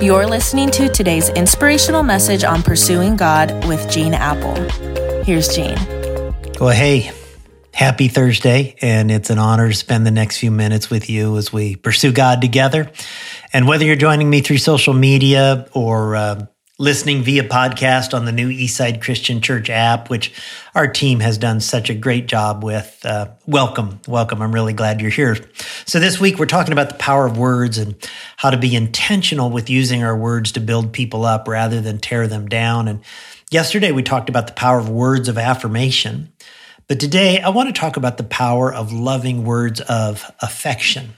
You're 0.00 0.26
listening 0.26 0.70
to 0.70 0.88
today's 0.88 1.28
inspirational 1.28 2.02
message 2.02 2.42
on 2.42 2.62
pursuing 2.62 3.16
God 3.16 3.66
with 3.68 3.90
Gene 3.90 4.14
Appel. 4.14 4.54
Here's 5.24 5.54
Gene. 5.54 5.76
Well, 6.58 6.70
hey, 6.70 7.12
happy 7.74 8.08
Thursday, 8.08 8.76
and 8.80 9.10
it's 9.10 9.28
an 9.28 9.38
honor 9.38 9.68
to 9.68 9.74
spend 9.74 10.06
the 10.06 10.10
next 10.10 10.38
few 10.38 10.50
minutes 10.50 10.88
with 10.88 11.10
you 11.10 11.36
as 11.36 11.52
we 11.52 11.76
pursue 11.76 12.12
God 12.12 12.40
together. 12.40 12.90
And 13.52 13.68
whether 13.68 13.84
you're 13.84 13.94
joining 13.94 14.30
me 14.30 14.40
through 14.40 14.56
social 14.56 14.94
media 14.94 15.68
or 15.74 16.16
uh, 16.16 16.46
listening 16.80 17.22
via 17.22 17.44
podcast 17.44 18.14
on 18.14 18.24
the 18.24 18.32
new 18.32 18.48
Eastside 18.48 19.02
Christian 19.02 19.42
Church 19.42 19.68
app, 19.68 20.08
which 20.08 20.32
our 20.74 20.88
team 20.88 21.20
has 21.20 21.36
done 21.36 21.60
such 21.60 21.90
a 21.90 21.94
great 21.94 22.26
job 22.26 22.64
with. 22.64 22.98
Uh, 23.04 23.28
welcome, 23.46 24.00
welcome. 24.08 24.40
I'm 24.40 24.50
really 24.50 24.72
glad 24.72 24.98
you're 25.02 25.10
here. 25.10 25.36
So, 25.84 26.00
this 26.00 26.18
week 26.18 26.38
we're 26.38 26.46
talking 26.46 26.72
about 26.72 26.88
the 26.88 26.94
power 26.94 27.26
of 27.26 27.36
words 27.36 27.76
and 27.76 27.96
how 28.38 28.48
to 28.48 28.56
be 28.56 28.74
intentional 28.74 29.50
with 29.50 29.68
using 29.68 30.02
our 30.02 30.16
words 30.16 30.52
to 30.52 30.60
build 30.60 30.94
people 30.94 31.26
up 31.26 31.46
rather 31.46 31.82
than 31.82 31.98
tear 31.98 32.26
them 32.26 32.48
down. 32.48 32.88
And 32.88 33.02
yesterday 33.50 33.92
we 33.92 34.02
talked 34.02 34.30
about 34.30 34.46
the 34.46 34.54
power 34.54 34.78
of 34.78 34.88
words 34.88 35.28
of 35.28 35.36
affirmation. 35.36 36.32
But 36.88 36.98
today 36.98 37.40
I 37.40 37.50
want 37.50 37.68
to 37.68 37.78
talk 37.78 37.98
about 37.98 38.16
the 38.16 38.24
power 38.24 38.72
of 38.72 38.90
loving 38.90 39.44
words 39.44 39.82
of 39.82 40.24
affection. 40.40 41.10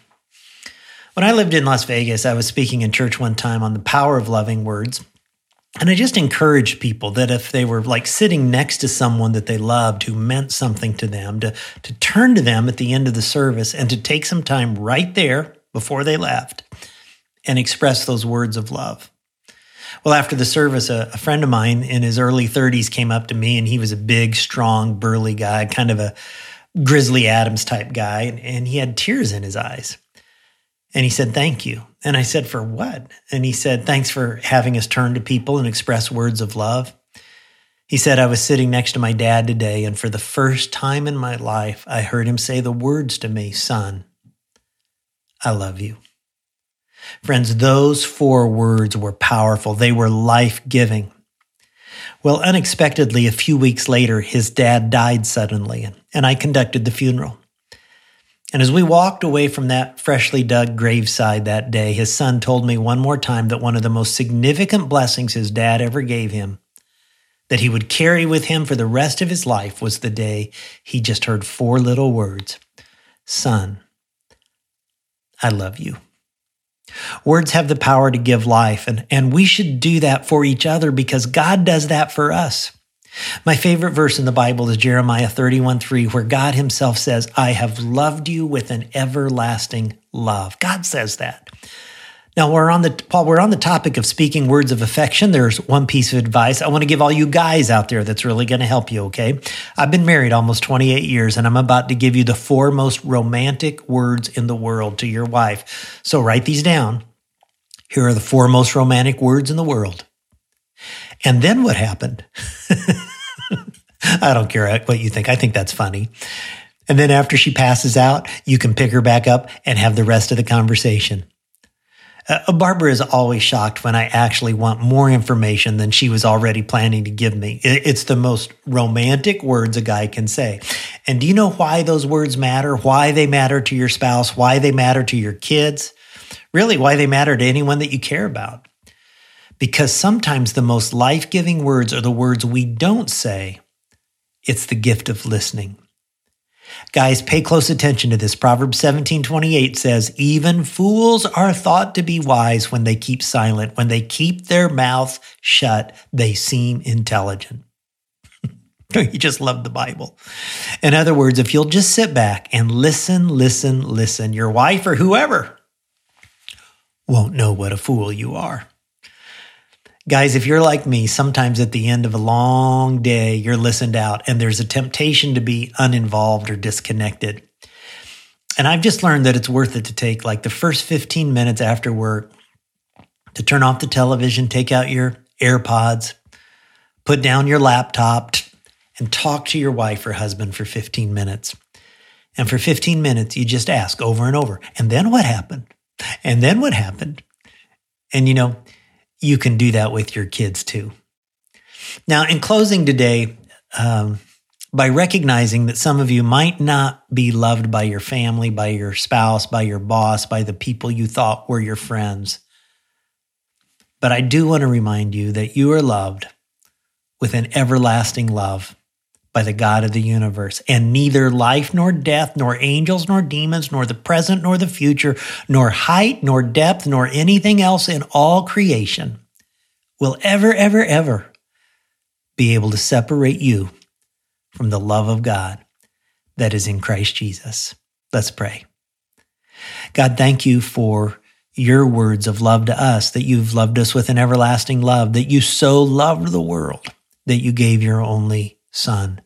When 1.15 1.25
I 1.25 1.31
lived 1.31 1.55
in 1.55 1.65
Las 1.65 1.85
Vegas, 1.85 2.27
I 2.27 2.35
was 2.35 2.47
speaking 2.47 2.83
in 2.83 2.91
church 2.91 3.21
one 3.21 3.37
time 3.37 3.63
on 3.63 3.75
the 3.75 3.79
power 3.79 4.17
of 4.17 4.29
loving 4.29 4.65
words. 4.65 5.05
And 5.81 5.89
I 5.89 5.95
just 5.95 6.19
encourage 6.19 6.81
people 6.81 7.13
that 7.13 7.31
if 7.31 7.51
they 7.51 7.65
were 7.65 7.83
like 7.83 8.07
sitting 8.07 8.51
next 8.51 8.79
to 8.79 8.89
someone 8.89 9.33
that 9.33 9.47
they 9.47 9.57
loved 9.57 10.03
who 10.03 10.15
meant 10.15 10.53
something 10.53 10.95
to 10.99 11.07
them, 11.07 11.41
to, 11.41 11.55
to 11.83 11.95
turn 11.95 12.35
to 12.35 12.43
them 12.43 12.69
at 12.69 12.77
the 12.77 12.93
end 12.93 13.09
of 13.09 13.15
the 13.15 13.23
service 13.23 13.75
and 13.75 13.89
to 13.89 13.97
take 13.97 14.27
some 14.27 14.43
time 14.43 14.75
right 14.75 15.15
there 15.15 15.57
before 15.73 16.05
they 16.05 16.19
left 16.19 16.63
and 17.47 17.59
express 17.59 18.05
those 18.05 18.27
words 18.27 18.57
of 18.57 18.71
love. 18.71 19.11
Well, 20.05 20.15
after 20.15 20.37
the 20.37 20.45
service, 20.45 20.91
a, 20.91 21.11
a 21.15 21.19
friend 21.19 21.43
of 21.43 21.51
mine 21.51 21.83
in 21.83 22.03
his 22.03 22.19
early 22.19 22.47
30s 22.47 22.91
came 22.91 23.11
up 23.11 23.29
to 23.29 23.35
me 23.35 23.57
and 23.57 23.67
he 23.67 23.79
was 23.79 23.93
a 23.93 23.97
big, 23.97 24.35
strong, 24.35 24.99
burly 24.99 25.35
guy, 25.35 25.65
kind 25.67 25.91
of 25.91 25.99
a 25.99 26.15
Grizzly 26.83 27.29
Adams 27.29 27.65
type 27.65 27.93
guy, 27.93 28.23
and, 28.23 28.41
and 28.41 28.69
he 28.69 28.79
had 28.79 28.97
tears 28.97 29.33
in 29.33 29.43
his 29.43 29.57
eyes. 29.57 29.99
And 30.95 31.05
he 31.05 31.11
said, 31.11 31.33
Thank 31.33 31.65
you. 31.67 31.83
And 32.05 32.17
I 32.17 32.23
said, 32.23 32.47
For 32.47 32.63
what? 32.63 33.11
And 33.31 33.45
he 33.45 33.53
said, 33.53 33.87
Thanks 33.87 34.11
for 34.11 34.37
having 34.37 34.77
us 34.77 34.87
turn 34.87 35.15
to 35.15 35.21
people 35.21 35.59
and 35.59 35.67
express 35.67 36.11
words 36.11 36.41
of 36.41 36.57
love. 36.57 36.95
He 37.87 37.97
said, 37.99 38.19
I 38.19 38.27
was 38.27 38.41
sitting 38.41 38.71
next 38.71 38.93
to 38.93 38.99
my 38.99 39.13
dad 39.13 39.47
today, 39.47 39.85
and 39.85 39.99
for 39.99 40.09
the 40.09 40.19
first 40.19 40.73
time 40.73 41.07
in 41.07 41.17
my 41.17 41.37
life, 41.37 41.85
I 41.87 42.03
heard 42.03 42.27
him 42.27 42.39
say 42.39 42.61
the 42.61 42.73
words 42.73 43.19
to 43.19 43.29
me, 43.29 43.53
Son, 43.53 44.05
I 45.45 45.51
love 45.51 45.81
you. 45.81 45.99
Friends, 47.23 47.57
those 47.57 48.05
four 48.05 48.49
words 48.49 48.97
were 48.97 49.13
powerful. 49.13 49.75
They 49.75 49.93
were 49.93 50.09
life 50.09 50.67
giving. 50.67 51.13
Well, 52.23 52.41
unexpectedly, 52.41 53.27
a 53.27 53.33
few 53.33 53.57
weeks 53.57 53.89
later, 53.89 54.21
his 54.21 54.51
dad 54.51 54.91
died 54.91 55.27
suddenly, 55.27 55.89
and 56.15 56.25
I 56.25 56.35
conducted 56.35 56.85
the 56.85 56.91
funeral. 56.91 57.39
And 58.53 58.61
as 58.61 58.71
we 58.71 58.83
walked 58.83 59.25
away 59.25 59.49
from 59.49 59.69
that 59.69 59.99
freshly 59.99 60.43
dug 60.43 60.77
graveside 60.77 61.47
that 61.47 61.71
day, 61.71 61.95
his 61.95 62.15
son 62.15 62.39
told 62.39 62.67
me 62.67 62.77
one 62.77 62.99
more 62.99 63.17
time 63.17 63.49
that 63.49 63.63
one 63.63 63.77
of 63.77 63.83
the 63.83 63.89
most 63.89 64.15
significant 64.15 64.91
blessings 64.91 65.33
his 65.33 65.51
dad 65.51 65.81
ever 65.81 66.03
gave 66.03 66.33
him, 66.33 66.59
that 67.49 67.61
he 67.61 67.71
would 67.71 67.89
carry 67.89 68.27
with 68.27 68.45
him 68.45 68.67
for 68.67 68.75
the 68.75 68.87
rest 68.87 69.23
of 69.23 69.31
his 69.31 69.47
life, 69.47 69.81
was 69.81 70.01
the 70.01 70.11
day 70.11 70.51
he 70.83 71.01
just 71.01 71.25
heard 71.25 71.47
four 71.47 71.79
little 71.79 72.13
words 72.13 72.59
Son, 73.25 73.81
I 75.43 75.49
love 75.49 75.79
you. 75.79 75.97
Words 77.25 77.53
have 77.53 77.69
the 77.69 77.77
power 77.77 78.11
to 78.11 78.19
give 78.19 78.47
life, 78.47 78.87
and, 78.87 79.07
and 79.11 79.33
we 79.33 79.47
should 79.47 79.81
do 79.81 80.01
that 80.01 80.27
for 80.27 80.45
each 80.45 80.67
other 80.67 80.91
because 80.91 81.25
God 81.25 81.65
does 81.65 81.89
that 81.89 82.13
for 82.13 82.33
us. 82.33 82.73
My 83.45 83.57
favorite 83.57 83.93
verse 83.93 84.19
in 84.19 84.25
the 84.25 84.33
Bible 84.33 84.69
is 84.71 84.77
Jeremiah 84.77 85.29
31 85.29 85.81
3, 85.81 86.07
where 86.07 86.25
God 86.25 86.55
Himself 86.55 86.99
says, 86.99 87.29
I 87.37 87.51
have 87.51 87.79
loved 87.81 88.29
you 88.29 88.47
with 88.47 88.71
an 88.71 88.89
everlasting 88.95 89.99
love. 90.13 90.59
God 90.59 90.87
says 90.87 91.17
that. 91.17 91.51
Now 92.35 92.51
we're 92.51 92.71
on 92.71 92.81
the 92.81 92.91
Paul, 92.91 93.27
we're 93.27 93.41
on 93.41 93.51
the 93.51 93.57
topic 93.57 93.99
of 93.99 94.07
speaking 94.07 94.47
words 94.47 94.73
of 94.73 94.81
affection. 94.81 95.33
There's 95.33 95.59
one 95.69 95.87
piece 95.87 96.15
of 96.15 96.19
advice 96.19 96.63
I 96.63 96.69
want 96.69 96.81
to 96.81 96.87
give 96.87 97.03
all 97.03 97.13
you 97.13 97.27
guys 97.27 97.71
out 97.71 97.91
there 97.91 98.05
that's 98.05 98.25
really 98.25 98.47
going 98.47 98.61
to 98.61 98.67
help 98.67 98.91
you, 98.91 99.05
okay? 99.07 99.39
I've 99.77 99.91
been 99.91 100.07
married 100.07 100.33
almost 100.33 100.63
28 100.63 101.03
years 101.03 101.37
and 101.37 101.47
I'm 101.47 101.59
about 101.59 101.91
to 101.91 101.95
give 101.95 102.17
you 102.17 102.25
the 102.25 102.35
four 102.35 102.71
most 102.71 103.05
romantic 103.05 103.87
words 103.87 104.31
in 104.31 104.47
the 104.47 104.57
world 104.57 104.99
to 105.01 105.07
your 105.07 105.27
wife. 105.27 106.01
So 106.03 106.23
write 106.23 106.47
these 106.47 106.63
down. 106.63 107.05
Here 107.91 108.07
are 108.07 108.15
the 108.15 108.21
four 108.21 108.49
most 108.49 108.75
romantic 108.75 109.21
words 109.21 109.51
in 109.51 109.59
the 109.59 109.63
world. 109.63 110.07
And 111.25 111.43
then 111.43 111.63
what 111.63 111.77
happened? 111.77 112.25
I 114.03 114.35
don't 114.35 114.51
care 114.51 114.81
what 114.81 114.99
you 114.99 115.11
think. 115.11 115.29
I 115.29 115.37
think 115.37 115.55
that's 115.55 115.73
funny. 115.73 116.09
And 116.89 116.99
then 116.99 117.11
after 117.11 117.37
she 117.37 117.53
passes 117.53 117.97
out, 117.97 118.29
you 118.45 118.59
can 118.59 118.75
pick 118.75 118.91
her 118.93 119.01
back 119.01 119.27
up 119.27 119.49
and 119.65 119.79
have 119.79 119.97
the 119.97 120.05
rest 120.05 120.31
of 120.31 120.37
the 120.37 120.43
conversation. 120.43 121.25
Uh, 122.29 122.53
Barbara 122.53 122.93
is 122.93 123.01
always 123.01 123.43
shocked 123.43 123.83
when 123.83 123.97
I 123.97 124.05
actually 124.05 124.55
want 124.55 124.81
more 124.81 125.11
information 125.11 125.77
than 125.77 125.91
she 125.91 126.09
was 126.09 126.25
already 126.25 126.63
planning 126.63 127.05
to 127.05 127.11
give 127.11 127.37
me. 127.37 127.61
It's 127.65 128.05
the 128.05 128.15
most 128.15 128.53
romantic 128.65 129.43
words 129.43 129.77
a 129.77 129.81
guy 129.81 130.07
can 130.07 130.29
say. 130.29 130.61
And 131.07 131.21
do 131.21 131.27
you 131.27 131.35
know 131.35 131.51
why 131.51 131.83
those 131.83 132.07
words 132.07 132.37
matter? 132.37 132.77
Why 132.77 133.11
they 133.11 133.27
matter 133.27 133.61
to 133.61 133.75
your 133.75 133.89
spouse? 133.89 134.37
Why 134.37 134.61
they 134.61 134.71
matter 134.71 135.03
to 135.03 135.17
your 135.17 135.33
kids? 135.33 135.93
Really, 136.55 136.77
why 136.77 136.95
they 136.95 137.09
matter 137.09 137.37
to 137.37 137.45
anyone 137.45 137.81
that 137.81 137.93
you 137.93 137.99
care 137.99 138.25
about? 138.25 138.69
Because 139.63 139.93
sometimes 139.93 140.55
the 140.55 140.61
most 140.61 140.93
life 140.93 141.31
giving 141.31 141.63
words 141.63 141.95
are 141.95 142.01
the 142.01 142.11
words 142.11 142.45
we 142.45 142.65
don't 142.65 143.09
say. 143.09 143.61
It's 144.45 144.67
the 144.67 144.75
gift 144.75 145.09
of 145.09 145.25
listening. 145.25 145.79
Guys, 146.91 147.23
pay 147.23 147.43
close 147.43 147.71
attention 147.71 148.11
to 148.11 148.17
this. 148.17 148.35
Proverbs 148.35 148.81
17 148.81 149.23
28 149.23 149.79
says, 149.79 150.13
Even 150.17 150.65
fools 150.65 151.27
are 151.27 151.53
thought 151.53 151.95
to 151.95 152.03
be 152.03 152.19
wise 152.19 152.73
when 152.73 152.83
they 152.83 152.97
keep 152.97 153.23
silent. 153.23 153.77
When 153.77 153.87
they 153.87 154.01
keep 154.01 154.49
their 154.49 154.69
mouth 154.69 155.21
shut, 155.41 155.95
they 156.13 156.35
seem 156.35 156.81
intelligent. 156.81 157.63
you 158.97 159.17
just 159.17 159.41
love 159.41 159.63
the 159.63 159.71
Bible. 159.71 160.19
In 160.83 160.93
other 160.93 161.15
words, 161.15 161.39
if 161.39 161.55
you'll 161.55 161.67
just 161.67 161.95
sit 161.95 162.13
back 162.13 162.49
and 162.51 162.69
listen, 162.69 163.29
listen, 163.29 163.83
listen, 163.83 164.33
your 164.33 164.51
wife 164.51 164.89
or 164.89 164.97
whoever 164.97 165.57
won't 167.07 167.35
know 167.35 167.53
what 167.53 167.71
a 167.71 167.77
fool 167.77 168.13
you 168.13 168.35
are. 168.35 168.67
Guys, 170.09 170.35
if 170.35 170.47
you're 170.47 170.61
like 170.61 170.85
me, 170.85 171.07
sometimes 171.07 171.61
at 171.61 171.71
the 171.71 171.89
end 171.89 172.07
of 172.07 172.15
a 172.15 172.19
long 172.19 173.03
day, 173.03 173.37
you're 173.37 173.57
listened 173.57 173.95
out 173.95 174.29
and 174.29 174.41
there's 174.41 174.59
a 174.59 174.65
temptation 174.65 175.37
to 175.37 175.41
be 175.41 175.73
uninvolved 175.79 176.51
or 176.51 176.57
disconnected. 176.57 177.49
And 178.59 178.67
I've 178.67 178.81
just 178.81 179.05
learned 179.05 179.27
that 179.27 179.37
it's 179.37 179.49
worth 179.49 179.77
it 179.77 179.85
to 179.87 179.95
take 179.95 180.25
like 180.25 180.43
the 180.43 180.51
first 180.51 180.83
15 180.85 181.33
minutes 181.33 181.61
after 181.61 181.93
work 181.93 182.33
to 183.35 183.45
turn 183.45 183.63
off 183.63 183.79
the 183.79 183.87
television, 183.87 184.49
take 184.49 184.73
out 184.73 184.91
your 184.91 185.19
AirPods, 185.41 186.15
put 187.05 187.23
down 187.23 187.47
your 187.47 187.61
laptop, 187.61 188.35
and 188.99 189.11
talk 189.13 189.47
to 189.47 189.59
your 189.59 189.71
wife 189.71 190.05
or 190.05 190.13
husband 190.13 190.57
for 190.57 190.65
15 190.65 191.15
minutes. 191.15 191.57
And 192.37 192.51
for 192.51 192.59
15 192.59 193.03
minutes, 193.03 193.37
you 193.37 193.45
just 193.45 193.71
ask 193.71 194.03
over 194.03 194.27
and 194.27 194.35
over, 194.35 194.61
and 194.79 194.91
then 194.91 195.11
what 195.11 195.25
happened? 195.25 195.67
And 196.25 196.43
then 196.43 196.61
what 196.61 196.75
happened? 196.75 197.23
And 198.13 198.27
you 198.27 198.35
know, 198.35 198.57
you 199.23 199.39
can 199.39 199.57
do 199.57 199.73
that 199.73 199.93
with 199.93 200.15
your 200.17 200.27
kids 200.27 200.65
too. 200.65 200.93
Now, 202.07 202.27
in 202.27 202.41
closing 202.41 202.87
today, 202.87 203.37
um, 203.79 204.19
by 204.73 204.89
recognizing 204.89 205.67
that 205.67 205.77
some 205.77 206.01
of 206.01 206.11
you 206.11 206.23
might 206.23 206.59
not 206.59 207.05
be 207.15 207.31
loved 207.31 207.71
by 207.71 207.83
your 207.83 208.01
family, 208.01 208.51
by 208.51 208.69
your 208.69 208.95
spouse, 208.95 209.47
by 209.47 209.63
your 209.63 209.79
boss, 209.79 210.25
by 210.25 210.43
the 210.43 210.55
people 210.55 210.91
you 210.91 211.07
thought 211.07 211.49
were 211.49 211.61
your 211.61 211.77
friends. 211.77 212.41
But 214.01 214.13
I 214.13 214.23
do 214.23 214.49
want 214.49 214.63
to 214.63 214.67
remind 214.67 215.15
you 215.15 215.33
that 215.33 215.57
you 215.57 215.73
are 215.73 215.83
loved 215.83 216.27
with 217.21 217.35
an 217.35 217.57
everlasting 217.57 218.27
love 218.27 218.75
by 219.33 219.43
the 219.43 219.53
God 219.53 219.85
of 219.85 219.93
the 219.93 220.01
universe. 220.01 220.63
And 220.69 220.93
neither 220.93 221.31
life 221.31 221.73
nor 221.73 221.93
death, 221.93 222.37
nor 222.37 222.57
angels 222.61 223.09
nor 223.09 223.23
demons, 223.23 223.73
nor 223.73 223.87
the 223.87 223.95
present 223.95 224.43
nor 224.43 224.59
the 224.59 224.67
future, 224.67 225.17
nor 225.49 225.71
height 225.71 226.23
nor 226.23 226.43
depth, 226.43 226.87
nor 226.87 227.07
anything 227.07 227.63
else 227.63 227.89
in 227.89 228.03
all 228.11 228.45
creation 228.45 229.21
will 230.01 230.17
ever, 230.23 230.53
ever, 230.53 230.85
ever 230.85 231.33
be 232.37 232.55
able 232.55 232.71
to 232.71 232.77
separate 232.77 233.41
you 233.41 233.71
from 234.51 234.71
the 234.71 234.81
love 234.81 235.09
of 235.09 235.23
God 235.23 235.65
that 236.37 236.55
is 236.55 236.67
in 236.67 236.81
Christ 236.81 237.15
Jesus. 237.15 237.75
Let's 238.13 238.31
pray. 238.31 238.65
God, 239.93 240.17
thank 240.17 240.45
you 240.45 240.61
for 240.61 241.19
your 241.55 241.87
words 241.87 242.27
of 242.27 242.41
love 242.41 242.67
to 242.67 242.83
us, 242.83 243.11
that 243.11 243.23
you've 243.23 243.55
loved 243.55 243.79
us 243.79 243.95
with 243.95 244.09
an 244.09 244.19
everlasting 244.19 244.81
love, 244.81 245.13
that 245.13 245.31
you 245.31 245.41
so 245.41 245.83
loved 245.83 246.29
the 246.29 246.41
world 246.41 246.87
that 247.27 247.37
you 247.37 247.53
gave 247.53 247.83
your 247.83 248.01
only 248.01 248.59
Son. 248.73 249.21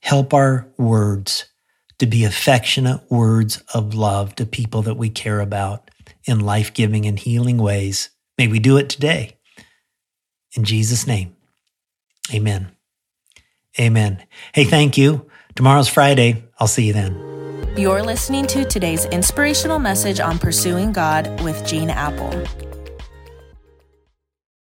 Help 0.00 0.32
our 0.32 0.68
words 0.78 1.46
to 1.98 2.06
be 2.06 2.24
affectionate 2.24 3.00
words 3.10 3.62
of 3.74 3.94
love 3.94 4.34
to 4.36 4.46
people 4.46 4.82
that 4.82 4.96
we 4.96 5.10
care 5.10 5.40
about 5.40 5.90
in 6.24 6.40
life 6.40 6.72
giving 6.72 7.06
and 7.06 7.18
healing 7.18 7.58
ways 7.58 8.10
May 8.38 8.48
we 8.48 8.58
do 8.58 8.76
it 8.76 8.88
today. 8.88 9.38
In 10.56 10.64
Jesus' 10.64 11.06
name, 11.06 11.36
amen. 12.32 12.70
Amen. 13.78 14.24
Hey, 14.52 14.64
thank 14.64 14.96
you. 14.96 15.28
Tomorrow's 15.56 15.88
Friday. 15.88 16.44
I'll 16.58 16.68
see 16.68 16.86
you 16.86 16.92
then. 16.92 17.74
You're 17.76 18.02
listening 18.02 18.46
to 18.48 18.64
today's 18.64 19.04
inspirational 19.06 19.80
message 19.80 20.20
on 20.20 20.38
pursuing 20.38 20.92
God 20.92 21.40
with 21.42 21.66
Gene 21.66 21.90
Appel. 21.90 22.30